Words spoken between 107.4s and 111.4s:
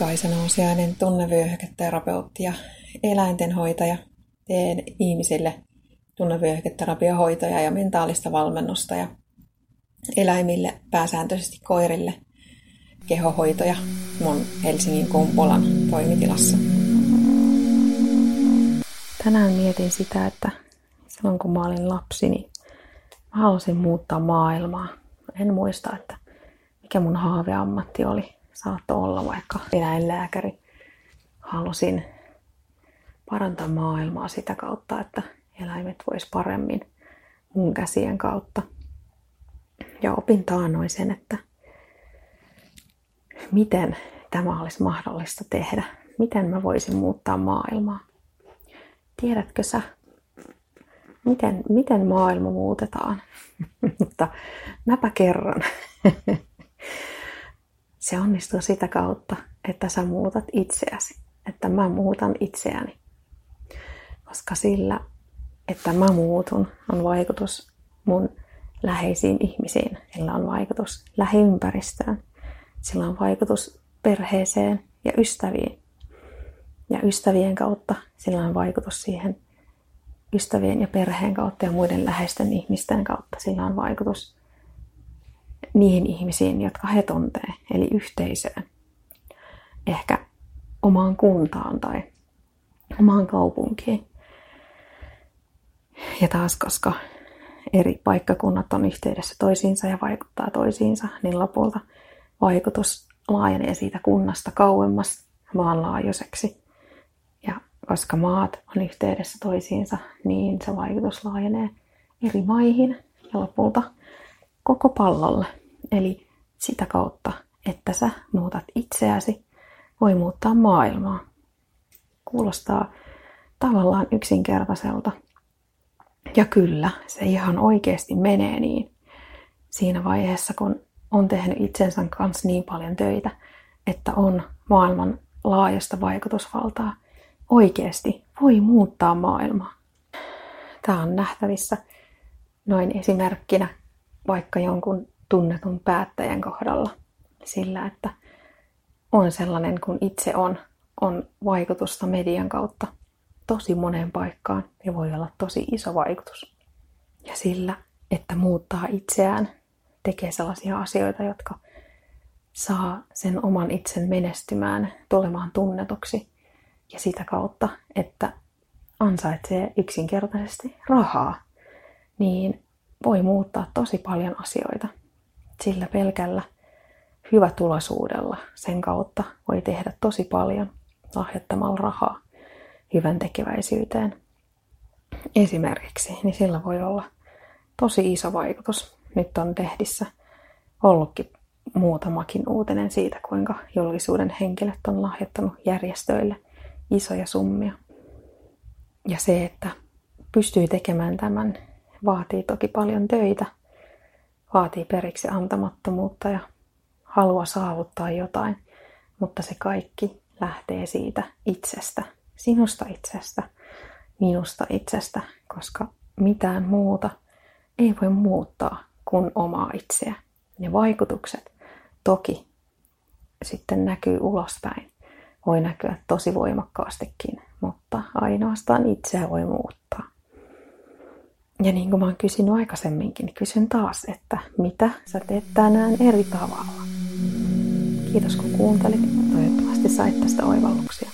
Ja koska maat on yhteydessä toisiinsa, niin se vaikutus